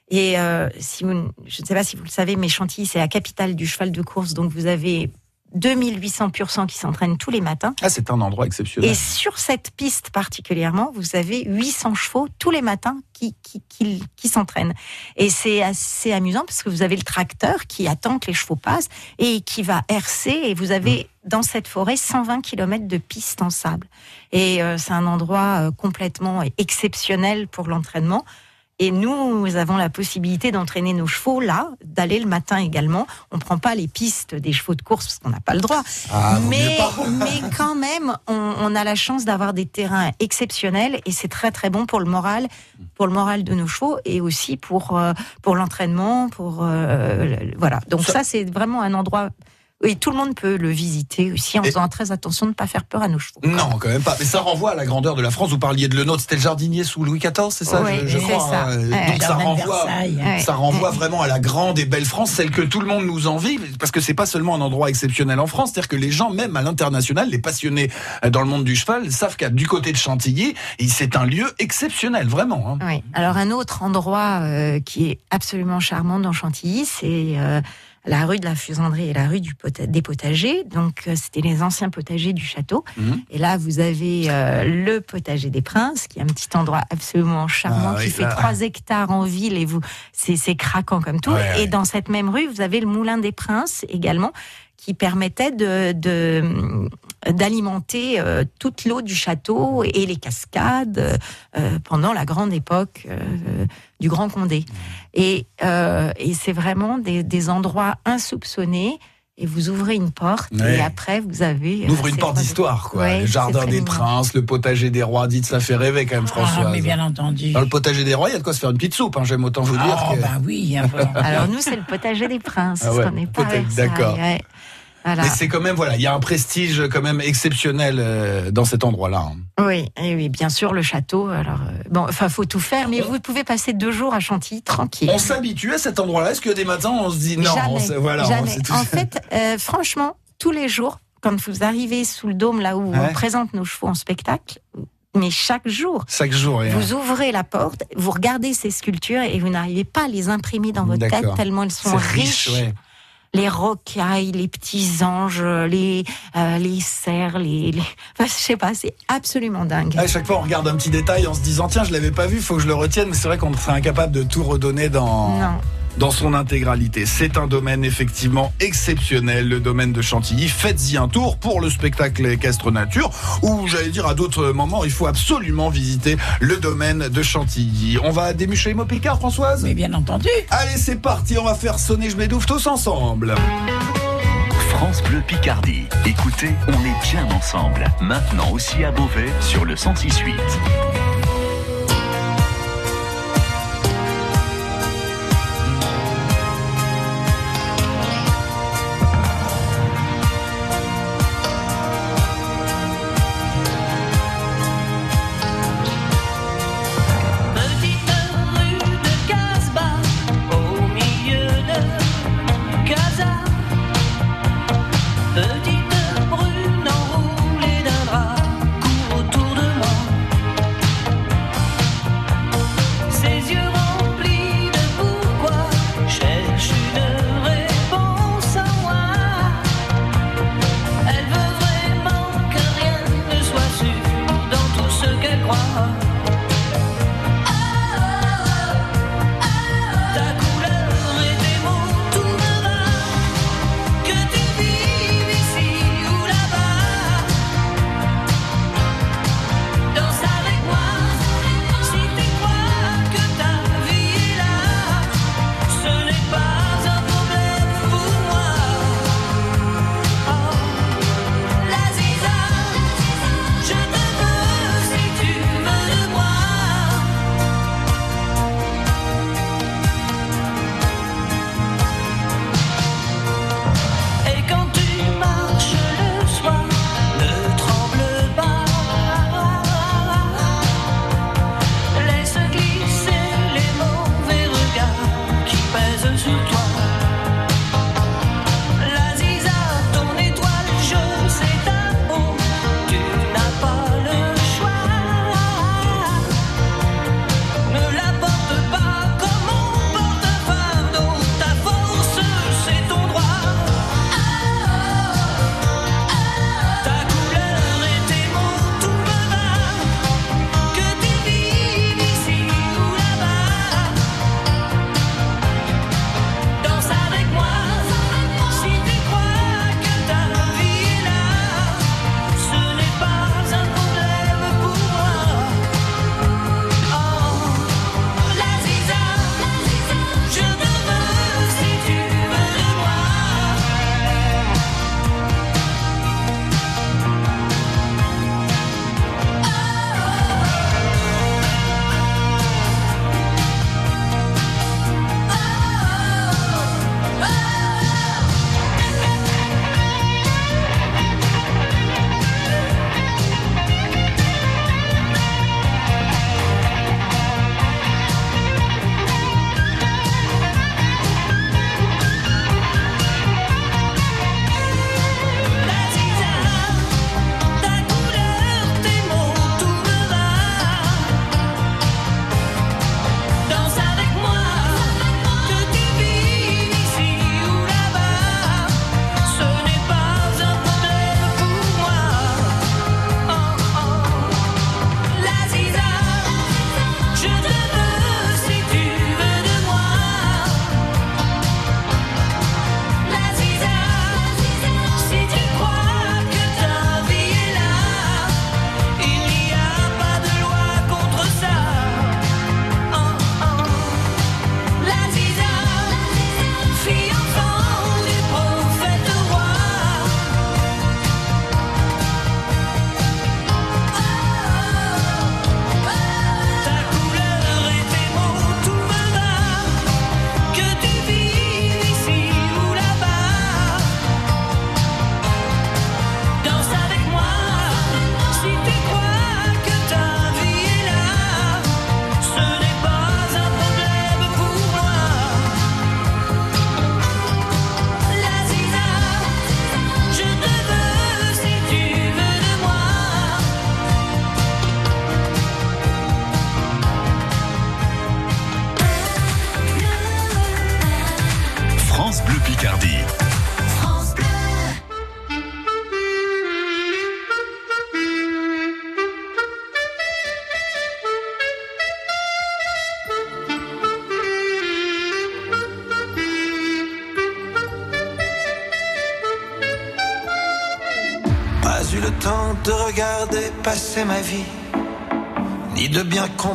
[0.09, 2.99] Et euh, si vous, je ne sais pas si vous le savez, mais Chantilly, c'est
[2.99, 4.33] la capitale du cheval de course.
[4.33, 5.11] Donc vous avez
[5.55, 7.73] 2800 pur sang qui s'entraînent tous les matins.
[7.81, 8.91] Ah, c'est un endroit exceptionnel.
[8.91, 14.03] Et sur cette piste particulièrement, vous avez 800 chevaux tous les matins qui, qui, qui,
[14.15, 14.73] qui s'entraînent.
[15.15, 18.55] Et c'est assez amusant parce que vous avez le tracteur qui attend que les chevaux
[18.57, 20.41] passent et qui va hercer.
[20.43, 23.87] Et vous avez dans cette forêt 120 km de pistes en sable.
[24.31, 28.25] Et euh, c'est un endroit euh, complètement exceptionnel pour l'entraînement.
[28.77, 33.07] Et nous, avons la possibilité d'entraîner nos chevaux là, d'aller le matin également.
[33.31, 35.81] On prend pas les pistes des chevaux de course parce qu'on n'a pas le droit.
[36.11, 36.77] Ah, mais,
[37.57, 41.69] quand même, on, on a la chance d'avoir des terrains exceptionnels et c'est très très
[41.69, 42.47] bon pour le moral,
[42.95, 47.79] pour le moral de nos chevaux et aussi pour euh, pour l'entraînement, pour euh, voilà.
[47.87, 49.29] Donc ça, c'est vraiment un endroit.
[49.83, 52.55] Et tout le monde peut le visiter aussi en Et- faisant très attention de ne
[52.55, 53.41] pas faire peur à nos chevaux.
[53.43, 54.15] Non, quand même pas.
[54.17, 55.49] Mais ça renvoie à la grandeur de la France.
[55.49, 58.07] Vous parliez de le nôtre, c'était le jardinier sous Louis XIV, c'est ça Oui, je,
[58.07, 58.49] je c'est crois.
[58.49, 58.63] ça.
[58.69, 58.77] hein.
[58.89, 59.05] Ouais.
[59.11, 59.85] Donc ça renvoie.
[59.85, 60.39] Ouais.
[60.39, 63.27] ça renvoie vraiment à la grande et belle France, celle que tout le monde nous
[63.27, 66.29] envie, parce que c'est pas seulement un endroit exceptionnel en France, c'est-à-dire que les gens,
[66.31, 67.91] même à l'international, les passionnés
[68.23, 70.55] euh, dans le monde du cheval, savent qu'à du côté de Chantilly,
[70.87, 72.77] c'est un lieu exceptionnel, vraiment.
[72.81, 72.85] hein.
[72.87, 73.03] Oui.
[73.13, 77.61] Alors un autre endroit euh, qui est absolument charmant dans Chantilly, c'est euh,
[78.05, 79.55] la rue de la Fusanderie et la rue du
[79.87, 80.63] des potagers.
[80.65, 82.83] Donc euh, c'était les anciens potagers du château.
[82.97, 83.21] Mhm.
[83.29, 87.47] Et là vous avez euh, le potager des Princes, qui est un petit endroit absolument
[87.47, 88.29] charmant Ah oui, qui fait là.
[88.29, 91.31] 3 hectares en ville et vous c'est c'est craquant comme tout.
[91.31, 91.67] Ouais, et ouais.
[91.67, 94.31] dans cette même rue vous avez le moulin des Princes également
[94.77, 96.89] qui permettait de de-
[97.31, 101.19] d'alimenter euh, toute l'eau du château et les cascades
[101.57, 103.65] euh, pendant la grande époque euh,
[103.99, 104.63] du Grand Condé.
[105.15, 108.99] Et, euh, et c'est vraiment des, des endroits insoupçonnés.
[109.37, 110.77] Et vous ouvrez une porte Ouais.
[110.77, 111.83] et après vous avez.
[111.89, 113.01] On ouvre une porte d'histoire, quoi.
[113.01, 116.25] Ouais, le jardin des princes, le potager des rois, dites, ça fait rêver quand même,
[116.27, 116.67] Françoise.
[116.67, 117.51] Ah, mais bien entendu.
[117.51, 119.17] Dans le potager des rois, il y a de quoi se faire une petite soupe,
[119.17, 120.07] hein, j'aime autant vous dire.
[120.09, 120.77] Oh, que- bah oui.
[120.77, 120.89] hein.
[121.15, 122.83] Alors nous c'est le potager des princes.
[122.85, 123.43] Ah ouais, parce qu'on n'est pas
[123.75, 124.17] d'accord.
[125.05, 125.21] Voilà.
[125.23, 128.65] Mais c'est quand même, voilà, il y a un prestige quand même exceptionnel euh, dans
[128.65, 129.27] cet endroit-là.
[129.31, 129.63] hein.
[129.65, 131.27] Oui, et oui, bien sûr le château.
[131.27, 134.63] Alors euh, bon, enfin faut tout faire, mais vous pouvez passer deux jours à Chantilly
[134.63, 135.09] tranquille.
[135.13, 137.79] On s'habitue à cet endroit-là Est-ce que des matins, on se dit non jamais, on
[137.79, 138.49] se- voilà, on- jamais.
[138.49, 142.59] c'est tout- En fait, euh, franchement, tous les jours, quand vous arrivez sous le dôme
[142.59, 142.97] là où Ouais.
[143.09, 144.59] on présente nos chevaux en spectacle,
[145.15, 146.61] mais chaque jour, Chaque jour.
[146.63, 150.71] vous ouvrez la porte, vous regardez ces sculptures et vous n'arrivez pas à les imprimer
[150.71, 152.49] dans votre tête tellement elles sont riches.
[152.49, 152.73] ouais.
[153.35, 157.81] Les rocailles, les petits anges, les euh, les cerfs, les, les...
[158.17, 159.97] Enfin, je sais pas, c'est absolument dingue.
[159.97, 162.27] À chaque fois, on regarde un petit détail en se disant tiens, je l'avais pas
[162.27, 163.09] vu, faut que je le retienne.
[163.09, 165.59] Mais c'est vrai qu'on serait incapable de tout redonner dans Non.
[165.97, 167.05] Dans son intégralité.
[167.05, 170.47] C'est un domaine effectivement exceptionnel, le domaine de Chantilly.
[170.47, 173.09] Faites-y un tour pour le spectacle équestre nature,
[173.41, 177.97] ou j'allais dire à d'autres moments, il faut absolument visiter le domaine de Chantilly.
[178.03, 179.63] On va démucher les mots Picard, Françoise?
[179.63, 180.29] Mais bien entendu.
[180.49, 183.35] Allez, c'est parti, on va faire sonner Je m'étouffe tous ensemble.
[184.69, 185.85] France Bleu Picardie.
[186.05, 187.85] Écoutez, on est bien ensemble.
[188.01, 190.33] Maintenant aussi à Beauvais sur le 106.8.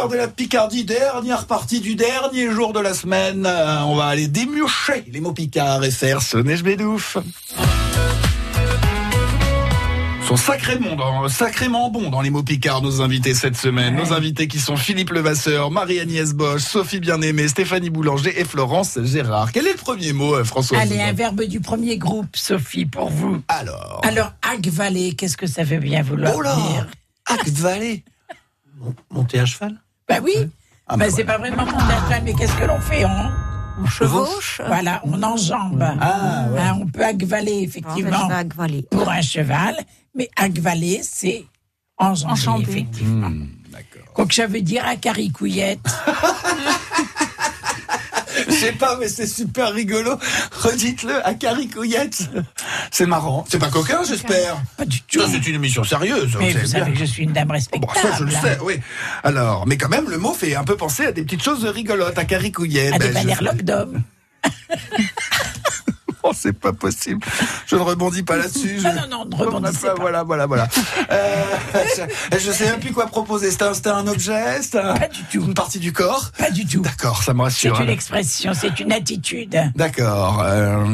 [0.00, 3.44] meilleur de la Picardie, dernière partie du dernier jour de la semaine.
[3.46, 7.18] Euh, on va aller démurcher les mots picards et faire sonner bédouf.
[10.26, 13.96] Sont sacrément, dans- sacrément bons dans les mots picards, nos invités cette semaine.
[13.96, 19.50] Nos invités qui sont Philippe Levasseur, Marie-Agnès Bosch, Sophie Bien-Aimée, Stéphanie Boulanger et Florence Gérard.
[19.52, 23.10] Quel est le premier mot, euh, François Allez, un verbe du premier groupe, Sophie, pour
[23.10, 23.42] vous.
[23.48, 26.86] Alors Alors, agvaler, qu'est-ce que ça veut bien vouloir Oh là dire?
[27.26, 28.04] Acte Vallée
[29.10, 29.74] Monter à cheval?
[30.10, 30.32] Bah oui,
[30.88, 31.78] Ah, bah, bah c'est pas vraiment mon
[32.24, 33.30] mais qu'est-ce que l'on fait On,
[33.80, 34.60] On chevauche.
[34.66, 35.80] Voilà, on enjambe.
[36.00, 36.60] Ah, ouais.
[36.60, 38.82] Hein, on peut agvaler, Ah, ben, effectivement, vais agvaler.
[38.90, 39.76] pour un cheval,
[40.16, 41.44] mais agvaler, c'est
[41.96, 43.30] enjamber, effectivement.
[43.30, 44.12] Hmm, D'accord.
[44.16, 45.78] Donc, ça veut dire à caricouillette.
[48.48, 50.18] Je sais pas, mais c'est super rigolo.
[50.52, 52.28] Redites-le à Caricouillette.
[52.90, 53.44] C'est marrant.
[53.48, 54.56] C'est pas coquin, j'espère.
[54.76, 55.20] Pas du tout.
[55.20, 56.36] Ça, c'est une émission sérieuse.
[56.38, 57.98] Mais vous vous savez que je suis une dame Bon, respectable.
[58.00, 58.74] ça, je le sais, oui.
[59.24, 62.18] Alors, mais quand même, le mot fait un peu penser à des petites choses rigolotes,
[62.18, 62.94] à Caricouillette.
[62.94, 63.64] À des Ben, je- balerloques
[66.30, 67.20] Oh, c'est pas possible.
[67.66, 68.78] Je ne rebondis pas là-dessus.
[68.78, 68.86] Je...
[68.86, 69.94] Non, non, non, ne rebondissez pas.
[69.98, 70.68] Voilà, voilà, voilà.
[71.10, 71.42] Euh,
[72.32, 73.50] je, je sais même plus quoi proposer.
[73.50, 75.42] C'était un, un objet, c'était un- Pas du tout.
[75.44, 76.30] une partie du corps?
[76.38, 76.80] Pas du tout.
[76.82, 77.80] D'accord, ça me C'est rassure.
[77.84, 79.58] une expression, c'est une attitude.
[79.74, 80.42] D'accord.
[80.44, 80.84] Euh,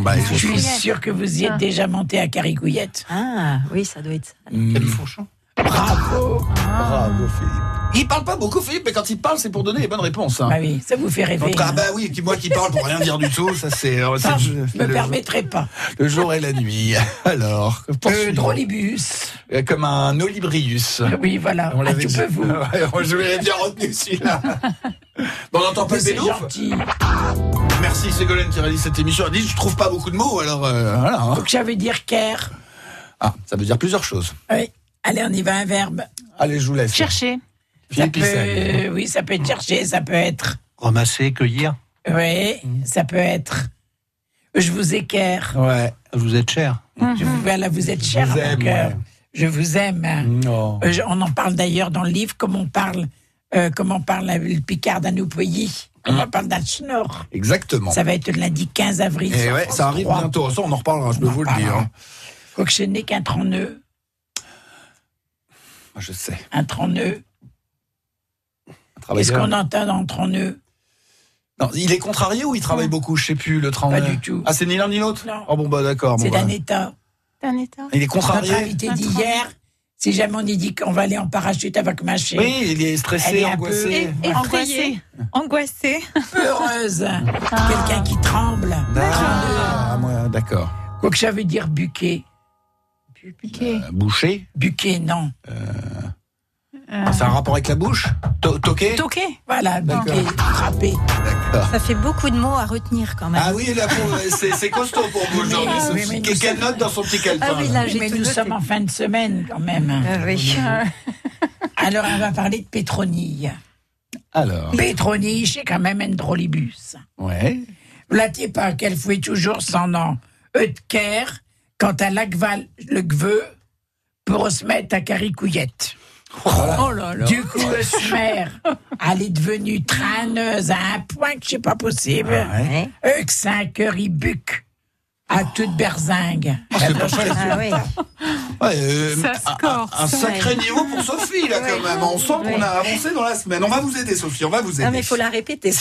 [0.00, 1.58] bah, Je suis sûr que vous y êtes Ah.
[1.58, 3.04] déjà monté à Caricouillette.
[3.10, 4.50] Ah, oui, ça doit être ça.
[4.50, 5.26] Califourchon.
[5.56, 7.81] Bravo Bravo, Philippe.
[7.94, 10.40] Il parle pas beaucoup, Philippe, mais quand il parle, c'est pour donner les bonnes réponses.
[10.40, 10.48] hein.
[10.48, 11.52] Bah oui, ça vous fait rêver.
[11.58, 11.72] Ah hein.
[11.74, 14.44] bah oui, moi qui parle pour rien dire du tout, ça c'est euh, le, je
[14.44, 15.68] jeu- me le- permettrai pas.
[15.98, 16.94] le jour et la nuit.
[17.24, 18.32] Alors, Euh, poursuivons.
[18.32, 19.32] drôlibus.
[19.52, 21.02] Euh, comme un olibrius.
[21.20, 21.72] Oui, voilà.
[21.76, 22.44] On Ah, tu peux vous.
[23.04, 24.40] Je l'avais bien retenu celui-là.
[25.52, 26.72] Bon, on n'entend pas le gentil.
[27.82, 29.24] Merci Ségolène qui réalise cette émission.
[29.26, 31.20] Elle dit je trouve pas beaucoup de mots, alors euh, voilà.
[31.20, 31.34] hein.
[31.34, 32.50] Donc ça veut dire care.
[33.20, 34.32] Ah, ça veut dire plusieurs choses.
[34.50, 34.70] Oui.
[35.04, 36.02] Allez, on y va, un verbe.
[36.38, 36.94] Allez, je vous laisse.
[36.94, 37.38] Chercher.
[37.94, 40.56] Ça peut, oui, ça peut être chercher, ça peut être.
[40.78, 41.74] Ramasser, cueillir.
[42.12, 43.68] Oui, ça peut être.
[44.54, 45.54] Je vous équerre.
[45.56, 45.92] Ouais.
[46.12, 46.82] Vous êtes cher.
[47.18, 48.96] Je vous, voilà, vous êtes cher vous à mon aime, ouais.
[49.32, 50.40] Je vous aime.
[50.84, 53.06] Je- on en parle d'ailleurs dans le livre, comme on parle,
[53.54, 57.24] euh, comme on parle le Picard d'Anoupoyi, comme on parle d'Alchnor.
[57.32, 57.90] Exactement.
[57.92, 59.32] Ça va être le lundi 15 avril.
[59.34, 60.18] Et sur ouais, France ça arrive 3.
[60.18, 60.50] bientôt.
[60.50, 61.74] Ça, on en reparlera, je peux vous le dire.
[61.76, 61.90] hein.
[62.54, 63.80] Faut que je n'ai qu'un tronc-nœud.
[65.94, 66.38] Moi, Je sais.
[66.52, 66.60] Un.
[66.60, 67.22] Un travailleur.
[69.14, 70.58] Qu'est-ce qu'on entend dans le tronc-nœud
[71.60, 73.16] Non, il est contrarié ou il travaille beaucoup?
[73.16, 73.90] Je sais plus, le train.
[73.90, 74.42] Pas du tout.
[74.46, 75.24] Ah, c'est ni l'un ni l'autre?
[75.26, 75.44] Non.
[75.48, 76.16] Oh bon, bah d'accord.
[76.16, 76.42] bon, C'est bah.
[76.42, 76.94] d'un état.
[77.42, 77.82] Un état.
[77.92, 79.50] Il est Notre contrarié invité d'hier,
[79.96, 82.96] si jamais on y dit qu'on va aller en parachute avec Maché, Oui, il est
[82.96, 84.12] stressé, est un angoissé.
[84.22, 85.02] peu- Effrayé.
[85.32, 86.00] Angoissé.
[86.36, 87.06] heureuse,
[87.68, 88.76] quelqu'un qui tremble.
[88.96, 90.70] Ah, moi, d'accord.
[91.00, 92.22] Quoi que ça veut dire buquet.
[93.42, 93.76] Buquet.
[93.76, 95.30] Euh, Bouché Buquet, non.
[95.48, 95.52] Euh,
[97.12, 98.06] C'est un rapport avec la bouche
[98.42, 99.22] To- Toqué Toqué.
[99.46, 100.92] Voilà, buquet, frappé.
[101.24, 101.70] D'accord.
[101.70, 103.40] Ça fait beaucoup de mots à retenir quand même.
[103.42, 107.02] Ah oui, pauvre, c'est costaud pour vous aujourd'hui, Ah oui, Quelle sommes- note dans son
[107.02, 108.30] petit calepin Ah oui, là, j'ai Mais nous noté.
[108.30, 109.90] sommes en fin de semaine quand même.
[109.90, 110.56] Euh, oui.
[111.76, 113.50] Alors, on va parler de Pétronille.
[114.32, 116.96] Alors, Pétronille, c'est quand même un drôlibus.
[117.18, 117.60] ouais.
[118.10, 120.18] Vous lâtiez pas qu'elle fouait toujours son nom.
[120.54, 121.24] Eutker,
[121.78, 123.42] quant à l'agval, le gveux,
[124.26, 125.94] pour se mettre à caricouillette.
[126.44, 127.24] Oh là là.
[127.26, 128.46] Du coup, Eusmer,
[129.10, 132.30] elle est devenue traîneuse à un point que c'est pas possible.
[132.30, 132.88] Ouais.
[133.04, 134.64] Eux, que 5 heures, il buque
[135.28, 136.56] à toute berzingue.
[136.78, 137.36] c'est pas cher.
[137.50, 137.70] Ah oui.
[138.60, 140.16] Ouais, euh, Ça un- score, Un, un ça.
[140.18, 142.02] sacré niveau pour Sophie, là, quand même.
[142.02, 143.64] On sent qu'on a avancé dans la semaine.
[143.64, 144.84] On va vous aider, Sophie, on va vous aider.
[144.84, 145.72] Non, mais il faut la répéter.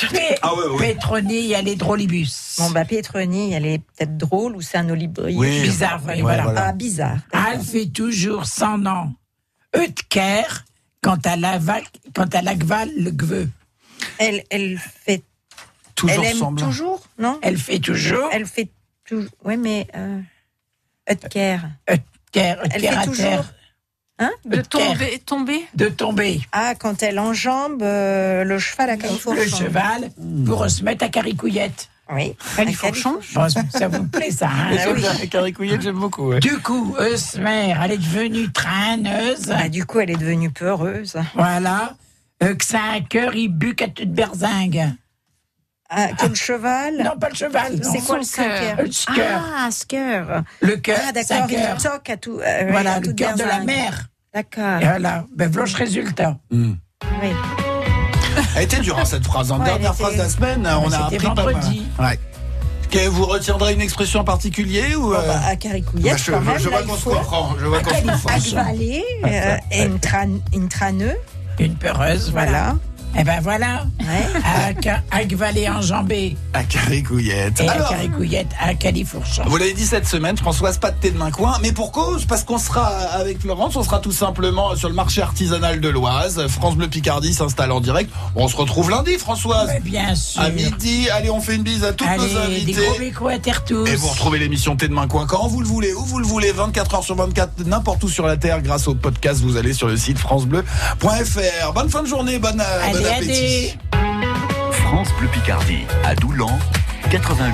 [0.42, 0.94] Ah ouais, ouais.
[0.94, 2.56] Pétronille, elle est drôlibus.
[2.60, 5.36] Bon, bah, Pétronie, elle est peut-être drôle ou c'est un olibri.
[5.36, 5.62] Oui.
[5.62, 6.44] Bizarre, Ouais, voilà.
[6.44, 6.66] voilà.
[6.68, 7.18] Ah, bizarre.
[7.34, 9.14] Elle fait toujours son nom.
[9.76, 10.44] Eutker,
[11.02, 11.60] quand à la
[12.16, 13.50] quand à l'agval, le gveux.
[14.18, 15.24] Elle, elle fait.
[15.96, 16.66] Toujours elle aime semblant.
[16.68, 17.40] toujours, non?
[17.42, 18.30] Elle fait toujours.
[18.32, 18.70] Elle fait
[19.06, 19.32] toujours.
[19.44, 19.88] Oui, mais.
[19.96, 20.20] Euh,
[21.10, 21.58] Eutker.
[21.90, 22.02] Eutker,
[22.34, 23.16] Elle Eutker fait à toujours?
[23.26, 23.54] terre,
[24.20, 24.32] Hein?
[24.46, 25.20] De tomber.
[25.26, 25.66] Tomber?
[25.74, 26.42] de tomber.
[26.52, 29.58] Ah, quand elle enjambe euh, le cheval à Le califourchon.
[29.58, 30.12] cheval
[30.46, 31.90] pour se mettre à caricouillette.
[32.14, 32.36] Oui.
[32.58, 33.20] Califourchon.
[33.36, 34.76] Bon, ça vous plaît, ça, hein
[35.30, 36.30] caricouillettes, j'aime beaucoup.
[36.30, 36.40] ouais.
[36.40, 39.48] Du coup, Eusmer, elle est devenue traîneuse.
[39.48, 41.16] Bah, du coup, elle est devenue peureuse.
[41.36, 41.94] Voilà.
[42.44, 44.90] Euh, que 5 heures, il buque à toute berzingue.
[45.90, 46.98] Ah, que le cheval.
[47.04, 47.80] Non, pas le cheval.
[47.84, 48.78] C'est quoi le cœur.
[48.78, 49.42] Le cœur.
[49.58, 50.44] Ah, sker.
[50.62, 51.00] Le cœur.
[51.08, 51.48] Ah, d'accord,
[51.82, 52.40] toque à tout.
[52.40, 54.08] euh, Voilà, à le cœur de la mer.
[54.34, 54.82] D'accord.
[54.82, 55.26] Et voilà.
[55.36, 56.38] Ben, vloche résultat.
[56.50, 56.74] Hmm.
[57.22, 57.30] Oui.
[58.56, 59.52] Elle était dure, hein, cette phrase.
[59.52, 61.88] En Ouais, dernière phrase de la semaine, on a appris pas vendredi.
[61.98, 62.12] mal.
[62.12, 62.20] Ouais.
[63.10, 66.42] Vous retiendrez une expression en particulier ou Bon, euh, bah, à Caricouillette, bah, je, quand
[66.42, 67.56] même, je là, vois il qu'on se comprend.
[67.60, 68.30] Je vois qu'on se comprend.
[68.36, 71.16] Agvaler, euh, et une, tran- une traneux,
[71.60, 72.76] Une peureuse, voilà.
[73.18, 73.86] Eh ben voilà.
[74.00, 74.26] Ouais.
[74.46, 76.38] À, à Gvalet enjambé.
[76.54, 77.60] À caricouillette.
[77.60, 79.44] Et à Alors, Caricouillette, à Califourchon.
[79.46, 82.26] Vous l'avez dit cette semaine, Françoise, pas de thé de main coin, mais pour cause,
[82.26, 86.48] parce qu'on sera avec Florence, on sera tout simplement sur le marché artisanal de l'Oise.
[86.48, 88.12] France Bleu Picardie s'installe en direct.
[88.36, 89.70] On se retrouve lundi, Françoise.
[89.74, 90.42] Mais bien sûr.
[90.42, 92.86] À midi, allez, on fait une bise à toutes nos Allez, des invités.
[92.88, 93.86] gros bécos à terre tous.
[93.88, 96.26] Et vous retrouvez l'émission Thé de main coin quand vous le voulez, où vous le
[96.26, 99.74] voulez, 24 heures sur 24, n'importe où sur la Terre, grâce au podcast, vous allez
[99.74, 101.74] sur le site francebleu.fr.
[101.74, 103.78] Bonne fin de journée, bonne, Allez, bon appétit.
[103.94, 104.72] allez.
[104.72, 106.58] France Bleu Picardie, à Doulan,
[107.10, 107.52] 88.1.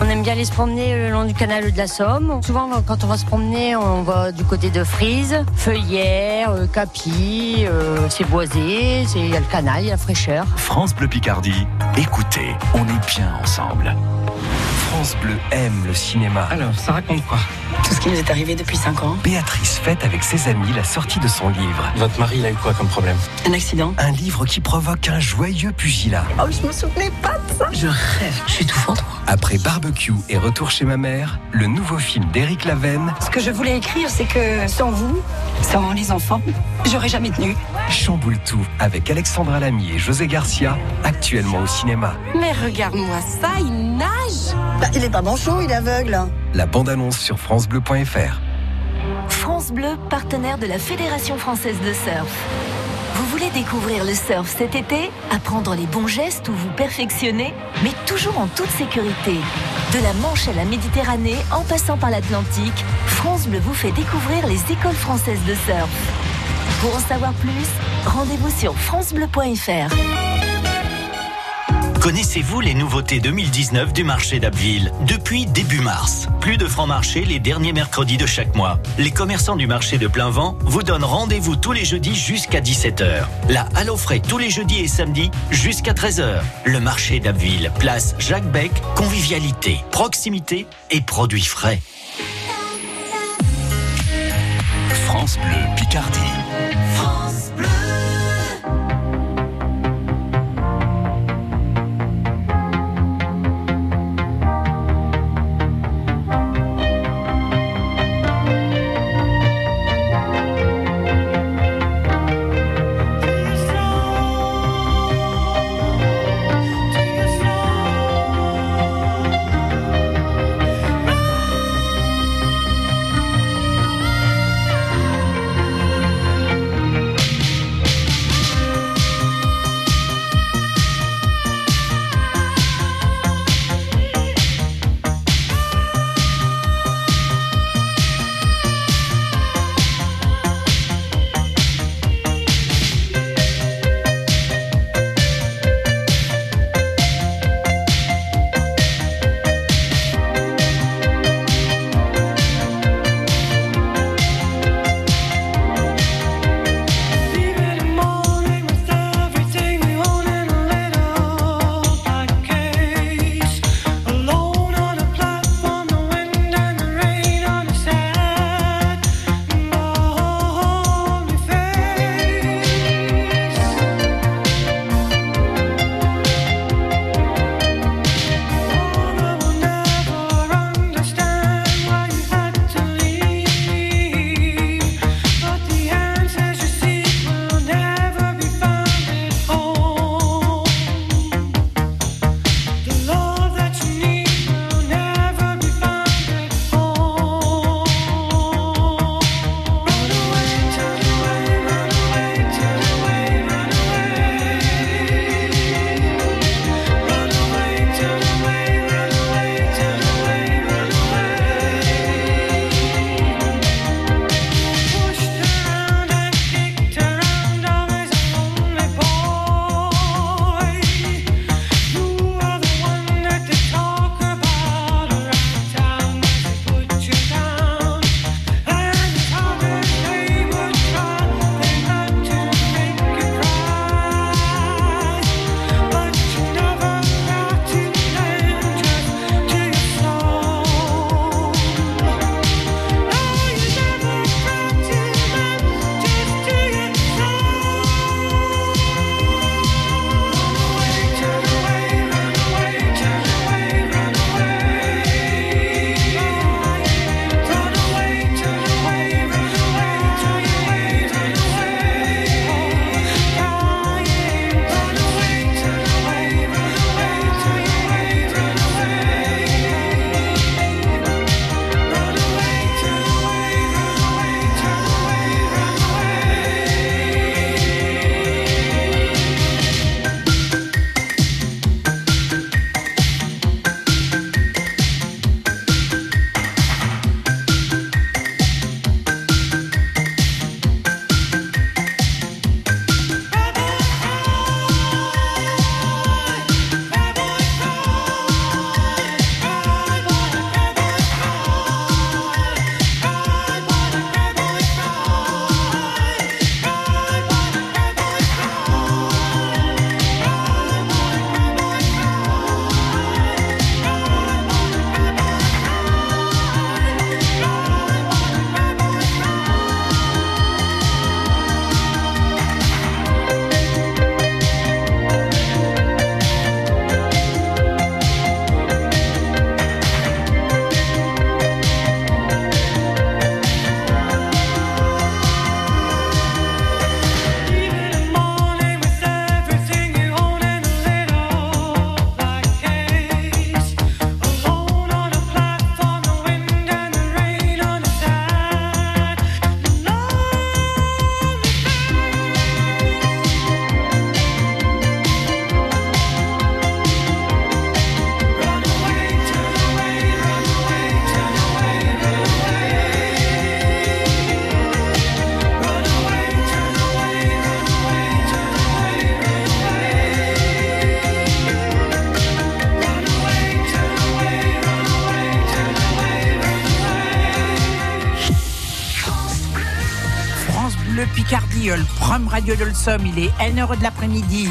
[0.00, 2.40] On aime bien aller se promener le long du canal de la Somme.
[2.44, 7.64] Souvent, quand on va se promener, on va du côté de Frise, Feuillère, euh, Capi,
[7.66, 10.46] euh, c'est boisé, c'est- il y a le canal, il y a la fraîcheur.
[10.56, 11.66] France Bleu Picardie,
[11.96, 13.94] écoutez, on est bien ensemble.
[14.98, 16.48] France Bleu aime le cinéma.
[16.50, 17.38] Alors, ça raconte quoi?
[17.84, 19.16] Tout ce qui nous est arrivé depuis 5 ans.
[19.22, 21.92] Béatrice fête avec ses amis la sortie de son livre.
[21.94, 23.16] Votre mari, il a eu quoi comme problème?
[23.46, 23.94] Un accident.
[23.96, 26.24] Un livre qui provoque un joyeux pugilat.
[26.40, 27.68] Oh, je me souvenais pas de ça.
[27.70, 28.96] Je rêve, je suis tout fort.
[29.28, 33.52] Après Barbecue et Retour chez ma mère, le nouveau film d'Éric Lavenne, Ce que je
[33.52, 35.20] voulais écrire, c'est que sans vous,
[35.62, 36.40] sans les enfants,
[36.90, 37.54] j'aurais jamais tenu.
[37.88, 42.14] chamboule tout avec Alexandra Lamy et José Garcia, actuellement au cinéma.
[42.34, 43.96] Mais regarde-moi ça, il
[44.80, 46.18] bah, Il est pas manchot, il est aveugle.
[46.54, 48.40] La bande-annonce sur francebleu.fr.
[49.28, 52.46] France Bleu, partenaire de la Fédération française de surf.
[53.14, 57.52] Vous voulez découvrir le surf cet été Apprendre les bons gestes ou vous perfectionner
[57.82, 59.34] Mais toujours en toute sécurité.
[59.92, 64.46] De la Manche à la Méditerranée, en passant par l'Atlantique, France Bleu vous fait découvrir
[64.46, 65.90] les écoles françaises de surf.
[66.80, 67.50] Pour en savoir plus,
[68.06, 70.27] rendez-vous sur francebleu.fr.
[72.00, 74.92] Connaissez-vous les nouveautés 2019 du marché d'Abbeville?
[75.06, 78.78] Depuis début mars, plus de francs marché les derniers mercredis de chaque mois.
[78.98, 83.24] Les commerçants du marché de plein vent vous donnent rendez-vous tous les jeudis jusqu'à 17h.
[83.48, 86.40] La Halle aux frais tous les jeudis et samedis jusqu'à 13h.
[86.64, 91.80] Le marché d'Abbeville, place Jacques Beck, convivialité, proximité et produits frais.
[95.06, 96.18] France Bleu Picardie.
[96.94, 97.77] France Bleu.
[382.56, 384.48] Le Somme, il est 1h de l'après-midi.